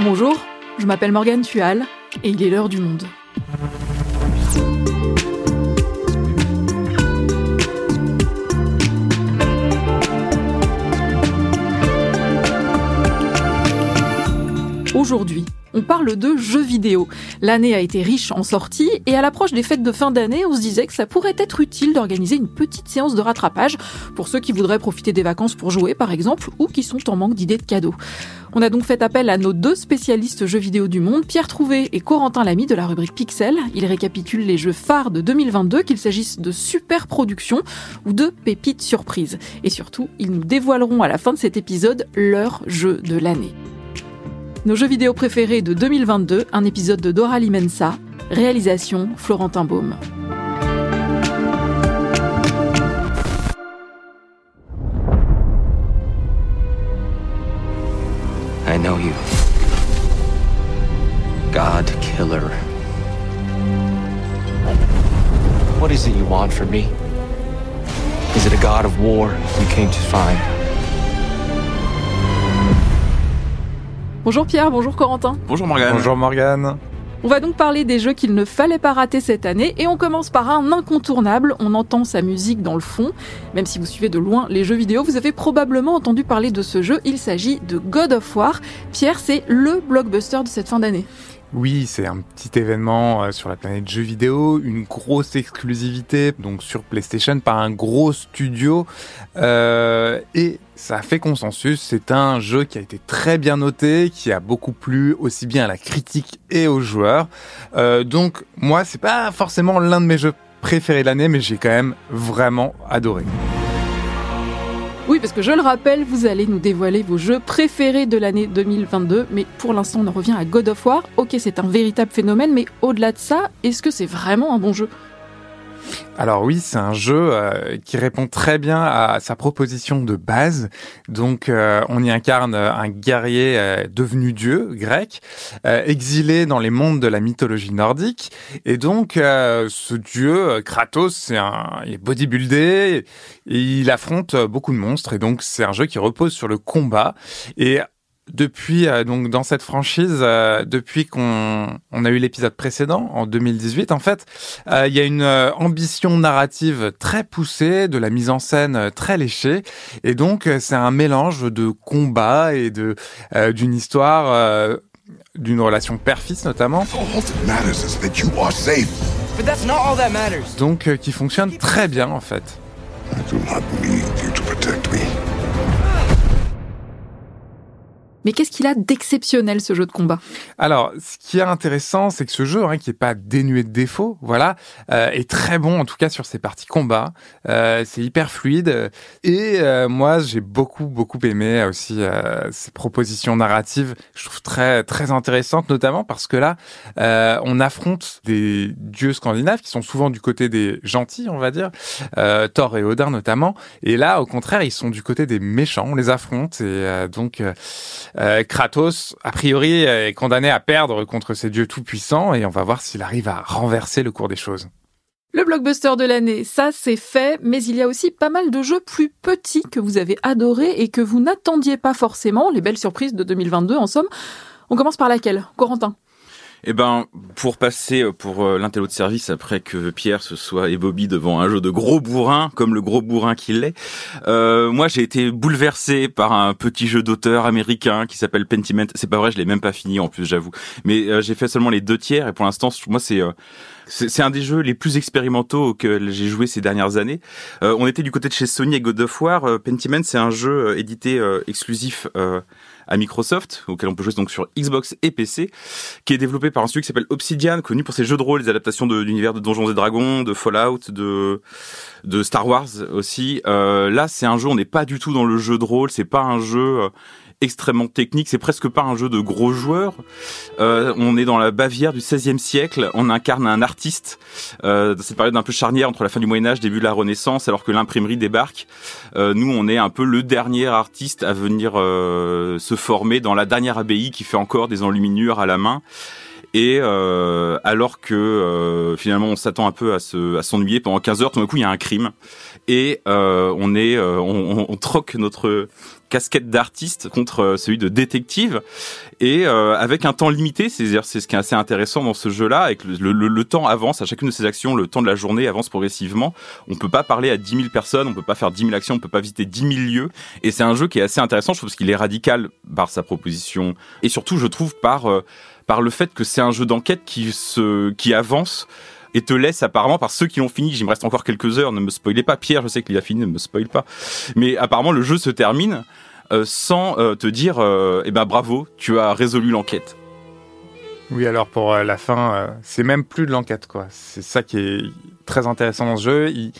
[0.00, 0.36] Bonjour,
[0.78, 1.84] je m'appelle Morgane Tual
[2.24, 3.04] et il est l'heure du monde.
[14.94, 15.44] Aujourd'hui,
[15.74, 17.08] on parle de jeux vidéo.
[17.42, 20.54] L'année a été riche en sorties et à l'approche des fêtes de fin d'année, on
[20.54, 23.76] se disait que ça pourrait être utile d'organiser une petite séance de rattrapage
[24.14, 27.16] pour ceux qui voudraient profiter des vacances pour jouer par exemple ou qui sont en
[27.16, 27.94] manque d'idées de cadeaux.
[28.56, 31.88] On a donc fait appel à nos deux spécialistes jeux vidéo du monde, Pierre Trouvé
[31.90, 33.56] et Corentin Lamy de la rubrique Pixel.
[33.74, 37.62] Ils récapitulent les jeux phares de 2022, qu'il s'agisse de super productions
[38.06, 39.38] ou de pépites surprises.
[39.64, 43.54] Et surtout, ils nous dévoileront à la fin de cet épisode leur jeu de l'année.
[44.66, 47.98] Nos jeux vidéo préférés de 2022, un épisode de Dora Limensa,
[48.30, 49.94] réalisation Florentin Baume.
[58.66, 59.12] I know you.
[61.52, 62.48] God killer.
[65.78, 66.88] What is it you want from me?
[68.34, 70.63] Is it a god of war you came to find?
[74.24, 75.36] Bonjour Pierre, bonjour Corentin.
[75.46, 75.92] Bonjour Morgane.
[75.92, 76.78] Bonjour Morgane.
[77.22, 79.98] On va donc parler des jeux qu'il ne fallait pas rater cette année et on
[79.98, 81.54] commence par un incontournable.
[81.58, 83.12] On entend sa musique dans le fond.
[83.54, 86.62] Même si vous suivez de loin les jeux vidéo, vous avez probablement entendu parler de
[86.62, 87.00] ce jeu.
[87.04, 88.62] Il s'agit de God of War.
[88.92, 91.04] Pierre, c'est le blockbuster de cette fin d'année.
[91.54, 96.64] Oui, c'est un petit événement euh, sur la planète jeux vidéo, une grosse exclusivité donc
[96.64, 98.88] sur PlayStation par un gros studio
[99.36, 101.80] euh, et ça a fait consensus.
[101.80, 105.66] C'est un jeu qui a été très bien noté, qui a beaucoup plu aussi bien
[105.66, 107.28] à la critique et aux joueurs.
[107.76, 111.56] Euh, donc moi, c'est pas forcément l'un de mes jeux préférés de l'année, mais j'ai
[111.56, 113.22] quand même vraiment adoré.
[115.06, 118.46] Oui, parce que je le rappelle, vous allez nous dévoiler vos jeux préférés de l'année
[118.46, 121.02] 2022, mais pour l'instant on en revient à God of War.
[121.18, 124.72] Ok, c'est un véritable phénomène, mais au-delà de ça, est-ce que c'est vraiment un bon
[124.72, 124.88] jeu?
[126.16, 130.68] Alors oui, c'est un jeu euh, qui répond très bien à sa proposition de base.
[131.08, 135.20] Donc euh, on y incarne un guerrier euh, devenu dieu grec,
[135.64, 138.30] exilé dans les mondes de la mythologie nordique.
[138.64, 143.04] Et donc ce dieu Kratos, c'est un il est bodybuildé,
[143.46, 145.14] et il affronte beaucoup de monstres.
[145.14, 147.14] Et donc c'est un jeu qui repose sur le combat.
[147.56, 147.80] Et
[148.32, 153.26] depuis euh, donc dans cette franchise, euh, depuis qu'on on a eu l'épisode précédent en
[153.26, 154.24] 2018, en fait,
[154.70, 155.24] euh, il y a une
[155.56, 159.62] ambition narrative très poussée, de la mise en scène très léchée,
[160.02, 162.94] et donc c'est un mélange de combat et de
[163.52, 164.78] d'une histoire,
[165.34, 166.86] d'une relation père-fils notamment.
[170.58, 172.58] Donc qui fonctionne très bien en fait.
[178.24, 180.18] Mais qu'est-ce qu'il a d'exceptionnel ce jeu de combat?
[180.58, 183.70] Alors, ce qui est intéressant, c'est que ce jeu, hein, qui est pas dénué de
[183.70, 184.56] défauts, voilà,
[184.90, 187.12] euh, est très bon en tout cas sur ses parties combat.
[187.48, 188.90] Euh, c'est hyper fluide
[189.22, 193.94] et euh, moi j'ai beaucoup beaucoup aimé aussi euh, ces propositions narratives.
[194.14, 196.56] Je trouve très très intéressantes, notamment parce que là,
[196.98, 201.50] euh, on affronte des dieux scandinaves qui sont souvent du côté des gentils, on va
[201.50, 201.70] dire,
[202.18, 203.54] euh, Thor et Odin notamment.
[203.82, 205.86] Et là, au contraire, ils sont du côté des méchants.
[205.86, 207.42] On les affronte et donc
[208.18, 212.62] euh, Kratos, a priori, est condamné à perdre contre ces dieux tout-puissants et on va
[212.62, 214.68] voir s'il arrive à renverser le cours des choses.
[215.32, 218.62] Le blockbuster de l'année, ça c'est fait, mais il y a aussi pas mal de
[218.62, 222.78] jeux plus petits que vous avez adorés et que vous n'attendiez pas forcément, les belles
[222.78, 224.06] surprises de 2022 en somme.
[224.70, 225.44] On commence par laquelle?
[225.56, 225.96] Corentin
[226.66, 230.70] eh ben, pour passer euh, pour euh, l'intello de service après que Pierre se soit
[230.70, 233.76] et Bobby devant un jeu de gros bourrin, comme le gros bourrin qu'il est,
[234.26, 238.86] euh, moi j'ai été bouleversé par un petit jeu d'auteur américain qui s'appelle Pentiment.
[238.94, 240.50] C'est pas vrai, je l'ai même pas fini en plus, j'avoue.
[240.84, 243.20] Mais euh, j'ai fait seulement les deux tiers et pour l'instant, moi c'est
[243.86, 247.20] c'est un des jeux les plus expérimentaux que j'ai joué ces dernières années.
[247.62, 249.60] Euh, on était du côté de chez Sony et God of War.
[249.60, 252.06] Pentiment, c'est un jeu édité exclusif
[252.86, 255.50] à Microsoft, auquel on peut jouer donc sur Xbox et PC,
[256.04, 258.42] qui est développé par un studio qui s'appelle Obsidian, connu pour ses jeux de rôle,
[258.42, 261.40] les adaptations de l'univers de Donjons et Dragons, de Fallout, de
[262.04, 263.40] de Star Wars aussi.
[263.46, 265.90] Euh, là, c'est un jeu, on n'est pas du tout dans le jeu de rôle,
[265.90, 266.88] c'est pas un jeu euh,
[267.44, 268.28] extrêmement technique.
[268.28, 269.94] C'est presque pas un jeu de gros joueurs.
[270.60, 272.90] Euh, on est dans la Bavière du XVIe siècle.
[272.94, 274.18] On incarne un artiste
[274.64, 276.84] euh, dans cette période un peu charnière entre la fin du Moyen Âge, début de
[276.84, 278.66] la Renaissance, alors que l'imprimerie débarque.
[279.16, 283.34] Euh, nous, on est un peu le dernier artiste à venir euh, se former dans
[283.34, 285.82] la dernière abbaye qui fait encore des enluminures à la main.
[286.54, 291.00] Et euh, alors que euh, finalement on s'attend un peu à se à s'ennuyer pendant
[291.00, 292.12] 15 heures, tout d'un coup il y a un crime.
[292.68, 295.68] Et euh, on est euh, on, on, troque notre
[296.08, 298.62] casquette d'artiste contre celui de détective.
[299.18, 302.28] Et euh, avec un temps limité, c'est-à-dire c'est ce qui est assez intéressant dans ce
[302.28, 305.08] jeu-là, avec le, le, le, temps avance à chacune de ces actions, le temps de
[305.08, 306.32] la journée avance progressivement.
[306.68, 308.94] On peut pas parler à 10 000 personnes, on peut pas faire 10 000 actions,
[308.94, 310.08] on peut pas visiter 10 000 lieux.
[310.44, 313.02] Et c'est un jeu qui est assez intéressant, je trouve qu'il est radical par sa
[313.02, 313.74] proposition.
[314.04, 315.06] Et surtout je trouve par
[315.66, 318.66] par le fait que c'est un jeu d'enquête qui se qui avance
[319.14, 320.76] et te laisse apparemment par ceux qui l'ont fini.
[320.76, 322.36] Il me reste encore quelques heures, ne me spoilez pas.
[322.36, 323.84] Pierre, je sais qu'il a fini, ne me spoil pas.
[324.36, 325.84] Mais apparemment le jeu se termine
[326.32, 329.96] euh, sans euh, te dire euh, eh ben bravo, tu as résolu l'enquête.
[331.10, 333.86] Oui, alors pour la fin, c'est même plus de l'enquête quoi.
[333.90, 334.82] C'est ça qui est
[335.26, 336.30] très intéressant dans ce jeu.
[336.30, 336.52] Il,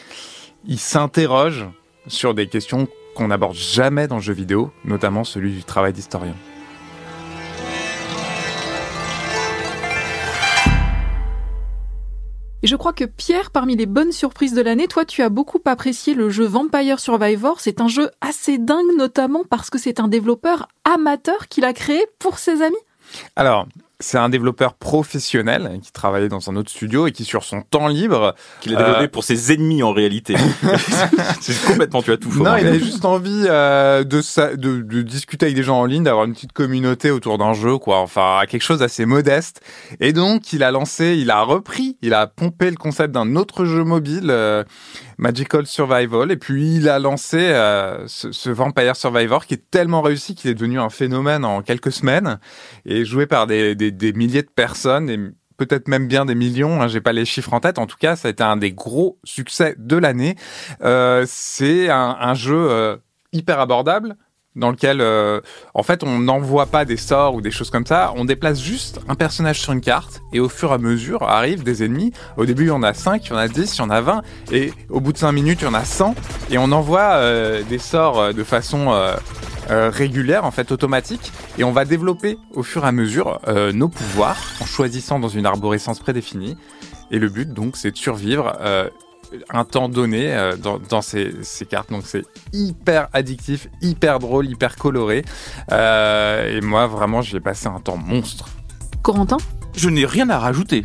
[0.66, 1.66] il s'interroge
[2.06, 6.34] sur des questions qu'on n'aborde jamais dans le jeu vidéo, notamment celui du travail d'historien.
[12.64, 15.60] Et je crois que Pierre, parmi les bonnes surprises de l'année, toi, tu as beaucoup
[15.66, 17.60] apprécié le jeu Vampire Survivor.
[17.60, 22.06] C'est un jeu assez dingue, notamment parce que c'est un développeur amateur qui l'a créé
[22.18, 22.74] pour ses amis.
[23.36, 23.66] Alors,
[24.00, 27.88] c'est un développeur professionnel qui travaillait dans un autre studio et qui, sur son temps
[27.88, 29.08] libre, qu'il a développé euh...
[29.08, 30.34] pour ses ennemis en réalité.
[31.40, 32.30] c'est complètement tu as tout.
[32.42, 34.20] Non, il avait juste envie euh, de,
[34.56, 37.78] de, de, discuter avec des gens en ligne, d'avoir une petite communauté autour d'un jeu,
[37.78, 37.98] quoi.
[37.98, 39.60] Enfin, quelque chose d'assez modeste.
[40.00, 43.64] Et donc, il a lancé, il a repris, il a pompé le concept d'un autre
[43.64, 44.26] jeu mobile.
[44.30, 44.64] Euh,
[45.18, 50.02] Magical Survival et puis il a lancé euh, ce, ce, Vampire Survivor qui est tellement
[50.02, 52.38] réussi qu'il est devenu un phénomène en quelques semaines
[52.84, 55.18] et joué par des, des, des milliers de personnes et
[55.56, 57.78] peut-être même bien des millions, hein, j'ai pas les chiffres en tête.
[57.78, 60.36] En tout cas, ça a été un des gros succès de l'année.
[60.82, 62.96] Euh, c'est un, un, jeu euh,
[63.32, 64.16] hyper abordable,
[64.56, 65.40] dans lequel, euh,
[65.74, 69.00] en fait, on n'envoie pas des sorts ou des choses comme ça, on déplace juste
[69.08, 72.12] un personnage sur une carte, et au fur et à mesure arrivent des ennemis.
[72.36, 73.90] Au début, il y en a 5, il y en a 10, il y en
[73.90, 74.22] a 20,
[74.52, 76.14] et au bout de 5 minutes, il y en a 100,
[76.50, 78.94] et on envoie euh, des sorts euh, de façon
[79.68, 83.40] régulière, en fait, automatique, et on va développer au fur et à mesure
[83.72, 86.56] nos pouvoirs, en choisissant dans une arborescence prédéfinie.
[87.10, 88.56] Et le but, donc, c'est de survivre
[89.50, 91.90] un temps donné euh, dans, dans ces, ces, cartes.
[91.90, 95.24] Donc c'est hyper addictif, hyper drôle, hyper coloré.
[95.72, 98.48] Euh, et moi, vraiment, j'ai passé un temps monstre.
[99.02, 99.38] Corentin
[99.76, 100.84] je n'ai rien à rajouter.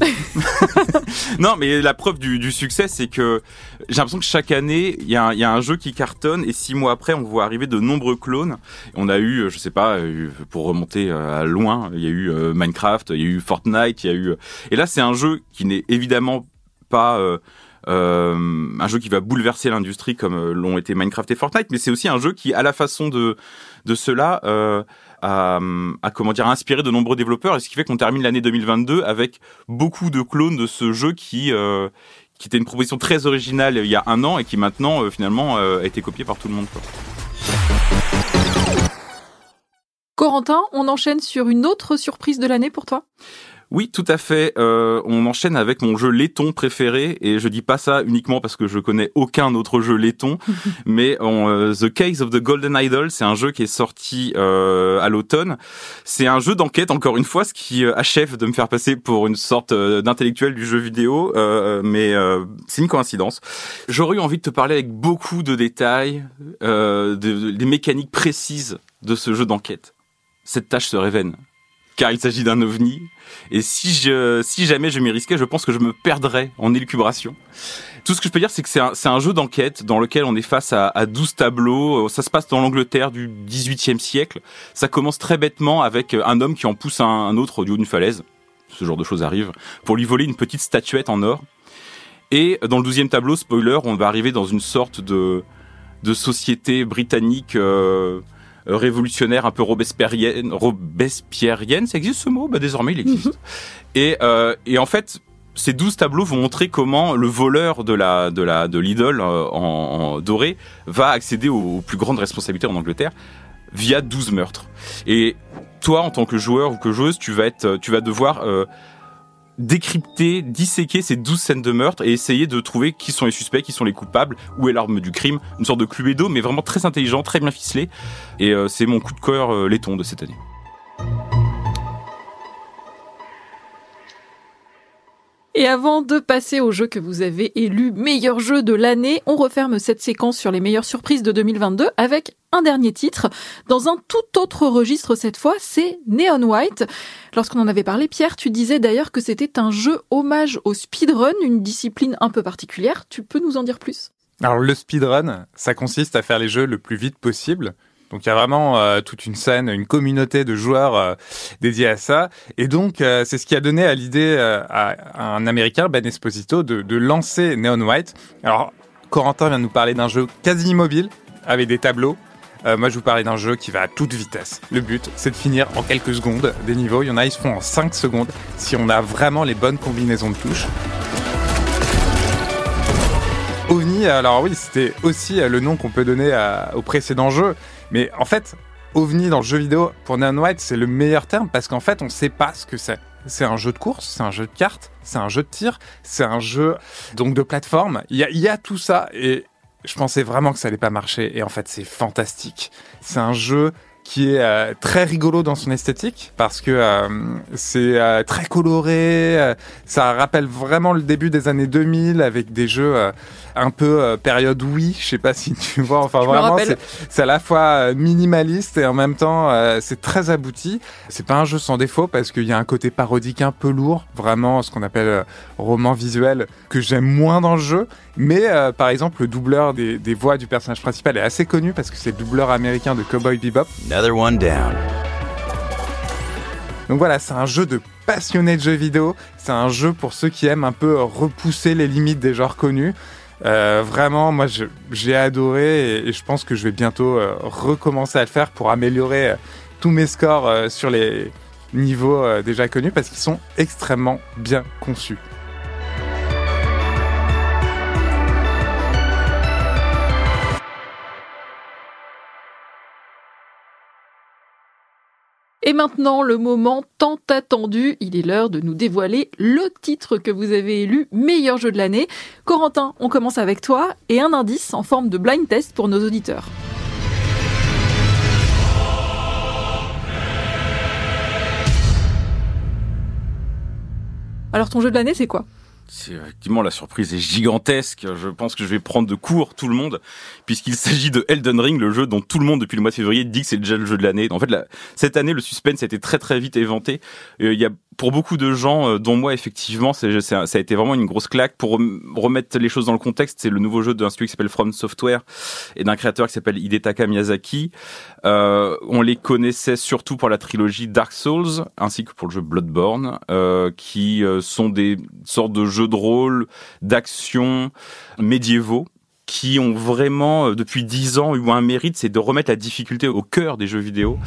[1.40, 3.44] non, mais la preuve du, du succès, c'est que
[3.88, 6.74] j'ai l'impression que chaque année, il y, y, a un jeu qui cartonne et six
[6.74, 8.57] mois après, on voit arriver de nombreux clones.
[8.96, 10.00] On a eu, je sais pas,
[10.50, 14.07] pour remonter à loin, il y a eu Minecraft, il y a eu Fortnite, il
[14.07, 14.36] y a eu.
[14.72, 16.48] Et là, c'est un jeu qui n'est évidemment
[16.90, 17.38] pas euh, euh,
[17.88, 21.92] un jeu qui va bouleverser l'industrie comme euh, l'ont été Minecraft et Fortnite, mais c'est
[21.92, 23.36] aussi un jeu qui, à la façon de
[23.86, 24.84] de cela, euh,
[25.22, 25.60] a,
[26.02, 29.04] a, comment dire inspiré de nombreux développeurs, et ce qui fait qu'on termine l'année 2022
[29.04, 31.90] avec beaucoup de clones de ce jeu qui euh,
[32.40, 35.10] qui était une proposition très originale il y a un an et qui maintenant euh,
[35.10, 36.68] finalement euh, a été copié par tout le monde.
[40.16, 43.04] Corentin, on enchaîne sur une autre surprise de l'année pour toi
[43.71, 44.54] oui, tout à fait.
[44.57, 48.56] Euh, on enchaîne avec mon jeu laiton préféré, et je dis pas ça uniquement parce
[48.56, 50.39] que je connais aucun autre jeu laiton,
[50.88, 54.33] mais on, euh, The Case of the Golden Idol, c'est un jeu qui est sorti
[54.36, 55.57] euh, à l'automne.
[56.04, 58.95] C'est un jeu d'enquête, encore une fois, ce qui euh, achève de me faire passer
[58.95, 62.13] pour une sorte euh, d'intellectuel du jeu vidéo, euh, mais
[62.68, 63.39] c'est une coïncidence.
[63.88, 66.25] J'aurais eu envie de te parler avec beaucoup de détails,
[66.62, 69.94] de, de, des mécaniques précises de ce jeu d'enquête.
[70.44, 71.34] Cette tâche se révèle
[72.00, 73.01] car il s'agit d'un ovni.
[73.51, 76.74] Et si je, si jamais je m'y risquais, je pense que je me perdrais en
[76.74, 77.36] élucubration.
[78.06, 80.24] Tout ce que je peux dire, c'est que c'est un, un, jeu d'enquête dans lequel
[80.24, 82.08] on est face à, à 12 tableaux.
[82.08, 84.39] Ça se passe dans l'Angleterre du 18e siècle.
[84.74, 87.86] Ça commence très bêtement avec un homme qui en pousse un, autre au haut d'une
[87.86, 88.24] falaise.
[88.70, 89.51] Ce genre de choses arrive.
[89.84, 91.44] Pour lui voler une petite statuette en or.
[92.32, 95.44] Et dans le 12e tableau, spoiler, on va arriver dans une sorte de,
[96.03, 98.22] de société britannique euh,
[98.76, 102.48] révolutionnaire un peu robespierrienne, robespierrienne, ça existe ce mot?
[102.48, 103.40] Bah désormais il existe.
[103.96, 105.20] et, euh, et en fait,
[105.56, 109.28] ces douze tableaux vont montrer comment le voleur de la de la de l'idole en,
[109.54, 110.58] en, doré
[110.88, 113.12] va accéder aux, aux, plus grandes responsabilités en Angleterre
[113.74, 114.66] via 12 meurtres.
[115.06, 115.36] Et
[115.82, 118.66] toi, en tant que joueur ou que joueuse, tu vas être, tu vas devoir euh,
[119.60, 123.62] décrypter, disséquer ces 12 scènes de meurtre et essayer de trouver qui sont les suspects,
[123.62, 125.39] qui sont les coupables, où est l'arme du crime.
[125.60, 127.89] Une sorte de Cluedo, mais vraiment très intelligent, très bien ficelé.
[128.39, 130.36] Et euh, c'est mon coup de cœur euh, laiton de cette année.
[135.60, 139.36] Et avant de passer au jeu que vous avez élu meilleur jeu de l'année, on
[139.36, 143.30] referme cette séquence sur les meilleures surprises de 2022 avec un dernier titre,
[143.68, 146.86] dans un tout autre registre cette fois, c'est Neon White.
[147.36, 151.34] Lorsqu'on en avait parlé, Pierre, tu disais d'ailleurs que c'était un jeu hommage au speedrun,
[151.44, 153.04] une discipline un peu particulière.
[153.10, 154.12] Tu peux nous en dire plus?
[154.42, 157.75] Alors le speedrun, ça consiste à faire les jeux le plus vite possible.
[158.10, 161.16] Donc il y a vraiment euh, toute une scène, une communauté de joueurs euh,
[161.62, 162.30] dédiés à ça.
[162.58, 164.96] Et donc euh, c'est ce qui a donné à l'idée à
[165.36, 168.13] un Américain, Ben Esposito, de, lancer Neon White.
[168.44, 168.74] Alors
[169.10, 171.10] Corentin vient nous parler d'un jeu quasi immobile,
[171.46, 172.18] avec des tableaux,
[172.78, 174.60] moi, je vous parlais d'un jeu qui va à toute vitesse.
[174.70, 177.04] Le but, c'est de finir en quelques secondes des niveaux.
[177.04, 179.56] Il y en a, ils se font en 5 secondes si on a vraiment les
[179.56, 180.68] bonnes combinaisons de touches.
[183.70, 186.38] OVNI, alors oui, c'était aussi le nom qu'on peut donner
[186.74, 187.56] au précédent jeu.
[187.91, 188.55] Mais en fait,
[188.93, 192.01] OVNI dans le jeu vidéo, pour Neon White, c'est le meilleur terme parce qu'en fait,
[192.01, 193.00] on ne sait pas ce que c'est.
[193.25, 195.77] C'est un jeu de course, c'est un jeu de cartes, c'est un jeu de tir,
[196.03, 196.77] c'est un jeu
[197.15, 198.03] donc de plateforme.
[198.10, 199.46] Il y a, il y a tout ça et
[199.84, 202.72] je pensais vraiment que ça allait pas marcher et en fait c'est fantastique.
[203.01, 203.72] C'est un jeu
[204.03, 207.08] qui est euh, très rigolo dans son esthétique parce que euh,
[207.53, 209.53] c'est euh, très coloré,
[209.86, 213.12] ça rappelle vraiment le début des années 2000 avec des jeux
[213.56, 216.58] un peu période oui, je sais pas si tu vois, enfin vraiment
[217.10, 219.51] c'est à la fois minimaliste et en même temps
[219.82, 220.79] c'est très abouti.
[221.10, 223.70] C'est pas un jeu sans défaut parce qu'il y a un côté parodique un peu
[223.70, 225.25] lourd, vraiment ce qu'on appelle
[225.58, 227.88] roman visuel que j'aime moins dans le jeu,
[228.18, 228.44] mais
[228.77, 231.98] par exemple le doubleur des, des voix du personnage principal est assez connu parce que
[231.98, 233.68] c'est le doubleur américain de Cowboy Bebop.
[233.91, 234.75] Another one down.
[236.89, 239.15] Donc voilà, c'est un jeu de passionnés de jeux vidéo.
[239.38, 242.93] C'est un jeu pour ceux qui aiment un peu repousser les limites des genres connus.
[243.46, 244.46] Euh, vraiment, moi,
[244.91, 248.69] j'ai adoré et, je pense que je vais bientôt euh, recommencer à le faire pour
[248.69, 249.36] améliorer euh,
[249.79, 251.31] tous mes scores sur les
[251.74, 255.17] niveaux déjà connus parce qu'ils sont extrêmement bien conçus.
[265.70, 270.32] Et maintenant, le moment tant attendu, il est l'heure de nous dévoiler le titre que
[270.32, 272.08] vous avez élu meilleur jeu de l'année.
[272.44, 276.04] Corentin, on commence avec toi et un indice en forme de blind test pour nos
[276.04, 276.48] auditeurs.
[284.52, 285.46] Alors ton jeu de l'année, c'est quoi?
[285.89, 288.08] Effectivement la surprise est gigantesque.
[288.15, 290.01] Je pense que je vais prendre de court tout le monde,
[290.46, 292.96] puisqu'il s'agit de Elden Ring, le jeu dont tout le monde depuis le mois de
[292.96, 294.27] février dit que c'est déjà le jeu de l'année.
[294.31, 294.50] En fait,
[294.96, 297.01] cette année, le suspense a été très très vite éventé.
[297.41, 297.69] Euh, il y a
[298.00, 301.58] pour beaucoup de gens, euh, dont moi effectivement, ça a été vraiment une grosse claque.
[301.58, 301.72] Pour
[302.15, 304.72] remettre les choses dans le contexte, c'est le nouveau jeu d'un studio qui s'appelle From
[304.72, 305.20] Software
[305.75, 307.72] et d'un créateur qui s'appelle Hidetaka Miyazaki.
[308.24, 312.41] Euh, on les connaissait surtout pour la trilogie Dark Souls ainsi que pour le jeu
[312.41, 316.48] Bloodborne, euh, qui euh, sont des sortes de jeux de rôle,
[316.82, 317.70] d'action
[318.18, 318.86] médiévaux
[319.25, 323.22] qui ont vraiment, depuis dix ans, eu un mérite, c'est de remettre la difficulté au
[323.22, 324.18] cœur des jeux vidéo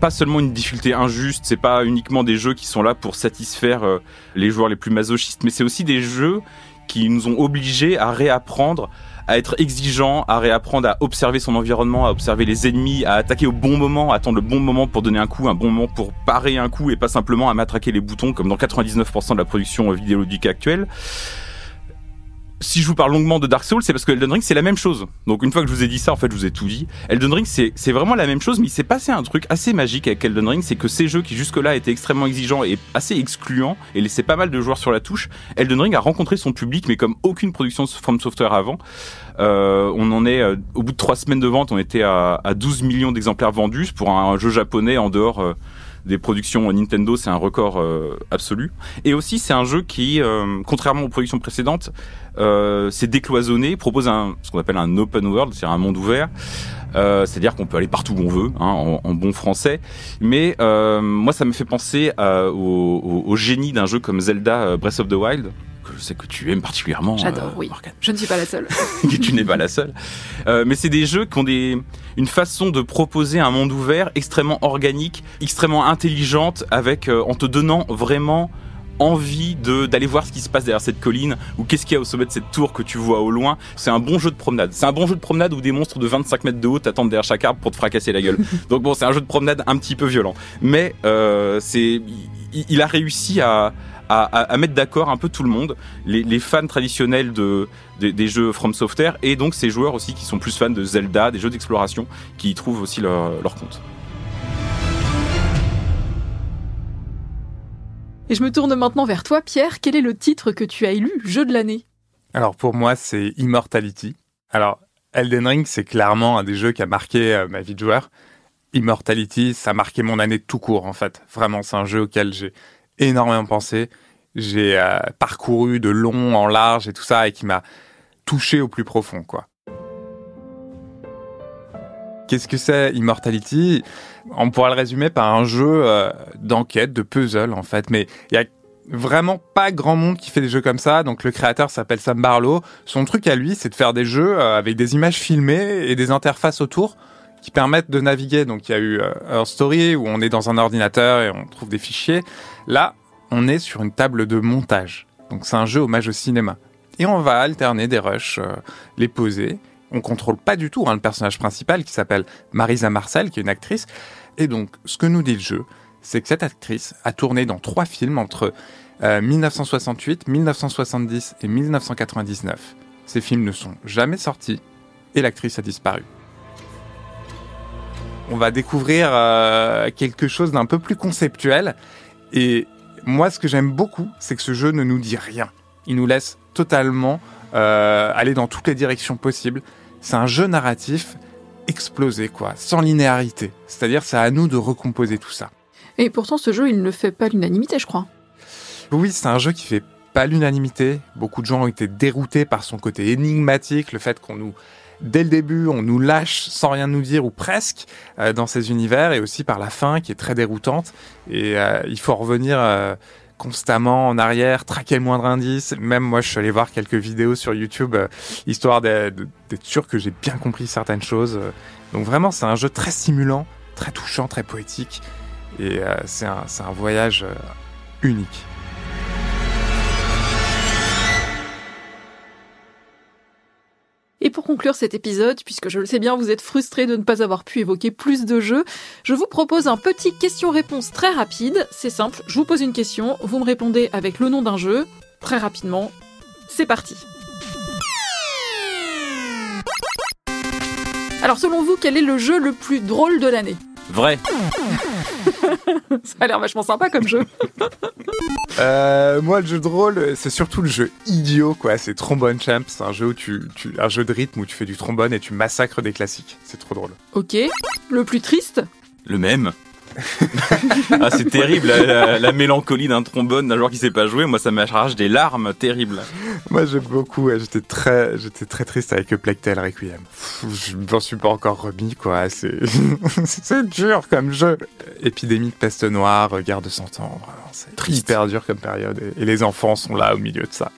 [0.00, 3.82] pas seulement une difficulté injuste, c'est pas uniquement des jeux qui sont là pour satisfaire
[3.84, 3.98] euh,
[4.34, 6.40] les joueurs les plus masochistes, mais c'est aussi des jeux
[6.86, 8.88] qui nous ont obligés à réapprendre
[9.28, 13.46] à être exigeants, à réapprendre à observer son environnement, à observer les ennemis, à attaquer
[13.46, 15.86] au bon moment, à attendre le bon moment pour donner un coup, un bon moment
[15.86, 19.38] pour parer un coup et pas simplement à matraquer les boutons comme dans 99% de
[19.38, 20.88] la production vidéoludique actuelle
[22.60, 24.62] si je vous parle longuement de Dark Souls, c'est parce que Elden Ring c'est la
[24.62, 25.06] même chose.
[25.26, 26.66] Donc une fois que je vous ai dit ça, en fait, je vous ai tout
[26.66, 26.86] dit.
[27.08, 30.06] Elden Ring c'est vraiment la même chose, mais il s'est passé un truc assez magique
[30.06, 33.76] avec Elden Ring, c'est que ces jeux qui jusque-là étaient extrêmement exigeants et assez excluants
[33.94, 36.86] et laissaient pas mal de joueurs sur la touche, Elden Ring a rencontré son public,
[36.88, 38.78] mais comme aucune production From Software avant.
[39.40, 42.40] Euh, on en est euh, au bout de trois semaines de vente, on était à,
[42.42, 45.40] à 12 millions d'exemplaires vendus pour un, jeu japonais en dehors.
[45.40, 45.54] Euh,
[46.08, 47.82] des productions Nintendo, c'est un record
[48.30, 48.72] absolu.
[49.04, 50.20] Et aussi, c'est un jeu qui,
[50.66, 51.92] contrairement aux productions précédentes,
[52.38, 56.28] euh, c'est décloisonné, propose un, ce qu'on appelle un open world, c'est-à-dire un monde ouvert.
[56.94, 59.80] Euh, c'est-à-dire qu'on peut aller partout où on veut, hein, en, bon français.
[60.20, 65.08] Mais euh, moi, ça me fait penser au, génie d'un jeu comme Zelda Breath of
[65.08, 65.50] the Wild,
[65.88, 67.16] que je sais que tu aimes particulièrement.
[67.16, 67.70] J'adore, oui.
[68.00, 68.66] Je ne suis pas la seule.
[69.20, 69.92] tu n'es pas la seule.
[70.46, 71.78] mais c'est des jeux qui ont des,
[72.16, 77.86] une façon de proposer un monde ouvert extrêmement organique, extrêmement intelligente, avec en te donnant
[77.88, 78.50] vraiment
[78.98, 81.96] envie de d'aller voir ce qui se passe derrière cette colline ou qu'est-ce qu'il y
[81.96, 83.58] a au sommet de cette tour que tu vois au loin.
[83.76, 84.72] C'est un bon jeu de promenade.
[84.72, 87.10] C'est un bon jeu de promenade où des monstres de 25 mètres de haut t'attendent
[87.10, 88.38] derrière chaque arbre pour te fracasser la gueule.
[88.68, 92.02] Donc bon, c'est un jeu de promenade un petit peu violent, mais euh, c'est
[92.52, 93.72] il, a réussi à
[94.08, 97.68] à, à, mettre d'accord un peu tout le monde, les, les fans traditionnels de,
[98.00, 101.30] des jeux From Software et donc ces joueurs aussi qui sont plus fans de Zelda,
[101.30, 103.80] des jeux d'exploration, qui y trouvent aussi leur, leur compte.
[108.30, 109.80] Et je me tourne maintenant vers toi, Pierre.
[109.80, 111.86] Quel est le titre que tu as élu jeu de l'année?
[112.34, 114.16] Alors pour moi, c'est Immortality.
[114.50, 114.80] Alors,
[115.14, 118.10] Elden Ring, c'est clairement un des jeux qui a marqué euh, ma vie de joueur.
[118.74, 121.22] Immortality, ça a marqué mon année tout court, en fait.
[121.32, 122.52] Vraiment, c'est un jeu auquel j'ai
[122.98, 123.90] énormément pensé.
[124.34, 127.62] J'ai euh, parcouru de long en large et tout ça, et qui m'a
[128.24, 129.46] touché au plus profond, quoi.
[132.28, 133.82] Qu'est-ce que c'est Immortality?
[134.36, 138.34] On pourrait le résumer par un jeu euh, d'enquête, de puzzle en fait, mais il
[138.34, 138.44] y a
[138.90, 141.02] vraiment pas grand monde qui fait des jeux comme ça.
[141.02, 142.60] Donc le créateur s'appelle Sam Barlow.
[142.84, 145.96] Son truc à lui, c'est de faire des jeux euh, avec des images filmées et
[145.96, 146.98] des interfaces autour
[147.42, 148.44] qui permettent de naviguer.
[148.44, 151.46] Donc il y a eu euh, Story où on est dans un ordinateur et on
[151.46, 152.22] trouve des fichiers.
[152.66, 152.94] Là,
[153.30, 155.06] on est sur une table de montage.
[155.30, 156.56] Donc c'est un jeu hommage au cinéma.
[156.98, 158.56] Et on va alterner des rushs, euh,
[158.96, 159.58] les poser
[159.90, 163.42] on contrôle pas du tout hein, le personnage principal qui s'appelle Marisa Marcel, qui est
[163.42, 163.86] une actrice.
[164.36, 165.64] Et donc, ce que nous dit le jeu,
[166.02, 168.52] c'est que cette actrice a tourné dans trois films entre
[169.00, 172.76] 1968, euh, 1970 et 1999.
[173.06, 174.60] Ces films ne sont jamais sortis
[175.14, 176.02] et l'actrice a disparu.
[178.30, 181.74] On va découvrir euh, quelque chose d'un peu plus conceptuel
[182.32, 182.66] et
[183.06, 185.50] moi ce que j'aime beaucoup, c'est que ce jeu ne nous dit rien.
[185.86, 187.20] Il nous laisse totalement
[187.54, 189.62] euh, aller dans toutes les directions possibles.
[190.02, 191.16] C'est un jeu narratif
[191.68, 193.52] explosé, quoi, sans linéarité.
[193.66, 195.50] C'est-à-dire, c'est à nous de recomposer tout ça.
[195.96, 198.06] Et pourtant, ce jeu, il ne fait pas l'unanimité, je crois.
[198.92, 199.82] Oui, c'est un jeu qui fait
[200.12, 201.00] pas l'unanimité.
[201.16, 204.54] Beaucoup de gens ont été déroutés par son côté énigmatique, le fait qu'on nous,
[205.00, 207.86] dès le début, on nous lâche sans rien nous dire ou presque
[208.18, 210.92] euh, dans ces univers, et aussi par la fin qui est très déroutante.
[211.30, 212.58] Et euh, il faut revenir
[213.38, 215.74] constamment en arrière, traquer le moindre indice.
[215.78, 218.08] Même moi, je suis allé voir quelques vidéos sur YouTube, euh,
[218.46, 219.24] histoire d'être
[219.62, 221.40] sûr que j'ai bien compris certaines choses.
[221.92, 225.00] Donc vraiment, c'est un jeu très stimulant, très touchant, très poétique.
[225.58, 227.34] Et euh, c'est un, voyage euh,
[228.02, 228.44] unique.
[234.58, 237.44] Conclure cet épisode, puisque je le sais bien, vous êtes frustrés de ne pas avoir
[237.44, 238.64] pu évoquer plus de jeux,
[239.04, 241.68] je vous propose un petit question-réponse très rapide.
[241.70, 244.88] C'est simple, je vous pose une question, vous me répondez avec le nom d'un jeu,
[245.20, 245.92] très rapidement.
[246.48, 246.96] C'est parti.
[251.22, 253.56] Alors selon vous, quel est le jeu le plus drôle de l'année?
[253.90, 254.18] Vrai.
[256.04, 257.24] Ça a l'air vachement sympa comme jeu.
[258.58, 261.78] Euh, moi, le jeu de rôle, c'est surtout le jeu idiot, quoi.
[261.78, 262.62] C'est Trombone Champ.
[262.66, 265.12] C'est un jeu où tu, tu, un jeu de rythme où tu fais du trombone
[265.12, 266.36] et tu massacres des classiques.
[266.42, 266.90] C'est trop drôle.
[267.12, 267.36] Ok.
[267.88, 268.62] Le plus triste?
[269.04, 269.52] Le même.
[271.00, 274.26] Ah, c'est terrible, la, mélancolie d'un trombone d'un joueur qui sait pas jouer.
[274.26, 276.00] Moi, ça m'arrache des larmes terribles.
[276.50, 277.30] Moi, j'aime beaucoup.
[277.30, 280.00] J'étais très, j'étais très triste avec Plectel Requiem.
[280.42, 282.28] Je m'en suis pas encore remis, quoi.
[282.28, 282.58] C'est,
[283.24, 284.58] c'est dur comme jeu.
[285.02, 287.20] Épidémie de peste noire, guerre de cent ans.
[287.52, 289.00] C'est hyper dur comme période.
[289.18, 290.70] et les enfants sont là au milieu de ça.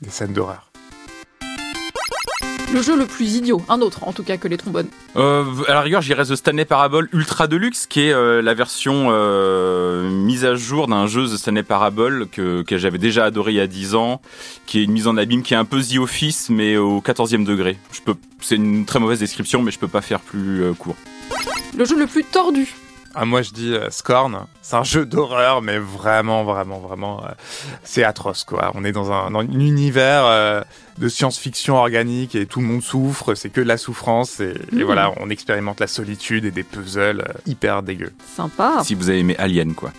[0.00, 0.67] Des scènes d'horreur
[2.72, 4.88] le jeu le plus idiot, un autre en tout cas que les trombones.
[5.16, 9.08] Euh, à la rigueur, j'irais The Stanley Parable Ultra Deluxe, qui est euh, la version
[9.10, 13.56] euh, mise à jour d'un jeu The Stanley Parable que, que j'avais déjà adoré il
[13.56, 14.20] y a 10 ans,
[14.66, 17.44] qui est une mise en abîme qui est un peu The Office mais au 14e
[17.44, 17.78] degré.
[17.92, 20.96] Je peux, c'est une très mauvaise description, mais je peux pas faire plus euh, court.
[21.76, 22.74] Le jeu le plus tordu.
[23.14, 27.28] Ah, moi je dis euh, Scorn, c'est un jeu d'horreur, mais vraiment, vraiment, vraiment, euh,
[27.84, 28.70] c'est atroce quoi.
[28.74, 30.60] On est dans un, univers euh,
[30.98, 34.76] de science-fiction organique et tout le monde souffre, c'est que de la souffrance et, et,
[34.76, 34.82] mmh.
[34.82, 38.12] voilà, on expérimente la solitude et des puzzles hyper dégueux.
[38.36, 38.82] Sympa.
[38.84, 39.90] Si vous avez aimé Alien quoi.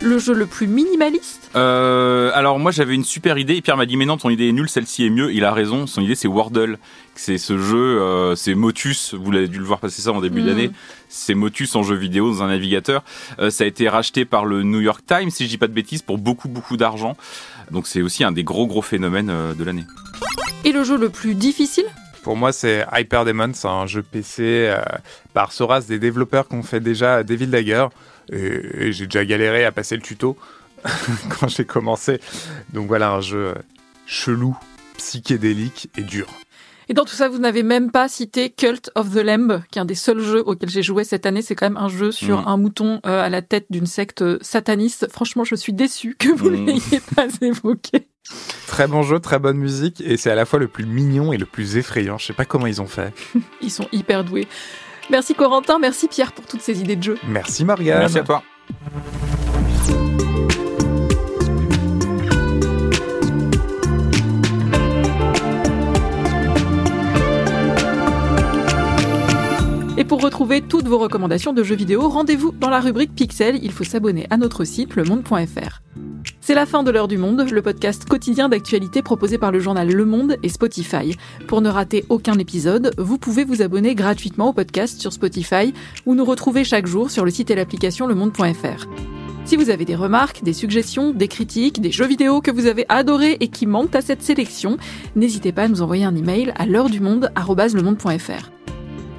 [0.00, 1.50] Le jeu le plus minimaliste?
[1.54, 4.52] Alors moi j'avais une super idée et Pierre m'a dit mais non ton idée est
[4.52, 5.32] nulle, celle-ci est mieux.
[5.32, 6.78] Il a raison, son idée c'est Wordle.
[7.18, 10.46] C'est ce jeu, c'est Motus, vous l'avez dû le voir passer ça en début mmh.
[10.46, 10.70] d'année.
[11.08, 13.04] C'est Motus en jeu vidéo dans un navigateur.
[13.48, 16.02] ça a été racheté par le New York Times, si je dis pas de bêtises,
[16.02, 17.16] pour beaucoup beaucoup d'argent.
[17.70, 19.84] Donc c'est aussi un des gros gros phénomènes euh, de l'année.
[20.64, 21.86] Et le jeu le plus difficile?
[22.22, 24.80] Pour moi, c'est Hyper Demon, c'est un jeu PC euh,
[25.32, 27.86] par Soras, des développeurs qui ont fait déjà Devil Dagger.
[28.32, 30.36] Et, j'ai déjà galéré à passer le tuto
[31.28, 32.20] quand j'ai commencé.
[32.72, 33.54] Donc voilà, un jeu euh,
[34.06, 34.56] chelou,
[34.96, 36.26] psychédélique et dur.
[36.88, 39.82] Et dans tout ça, vous n'avez même pas cité Cult of the Lamb, qui est
[39.82, 41.42] un des seuls jeux auxquels j'ai joué cette année.
[41.42, 42.48] C'est quand même un jeu sur mm.
[42.48, 45.08] un mouton euh, à la tête d'une secte sataniste.
[45.10, 46.66] Franchement, je suis déçu que vous ne mm.
[46.66, 48.08] l'ayez pas évoqué.
[48.66, 51.38] Très bon jeu, très bonne musique, et c'est à la fois le plus mignon et
[51.38, 52.18] le plus effrayant.
[52.18, 53.12] Je sais pas comment ils ont fait.
[53.62, 54.48] ils sont hyper doués.
[55.10, 57.18] Merci Corentin, merci Pierre pour toutes ces idées de jeu.
[57.28, 58.00] Merci Morgane.
[58.00, 58.42] Merci à toi.
[70.06, 73.58] Pour retrouver toutes vos recommandations de jeux vidéo, rendez-vous dans la rubrique Pixel.
[73.62, 75.82] Il faut s'abonner à notre site lemonde.fr.
[76.40, 79.90] C'est la fin de l'heure du monde, le podcast quotidien d'actualité proposé par le journal
[79.90, 81.16] Le Monde et Spotify.
[81.48, 86.14] Pour ne rater aucun épisode, vous pouvez vous abonner gratuitement au podcast sur Spotify ou
[86.14, 88.86] nous retrouver chaque jour sur le site et l'application lemonde.fr.
[89.44, 92.86] Si vous avez des remarques, des suggestions, des critiques, des jeux vidéo que vous avez
[92.88, 94.76] adorés et qui manquent à cette sélection,
[95.16, 98.55] n'hésitez pas à nous envoyer un email à l'heure du monde @lemonde.fr.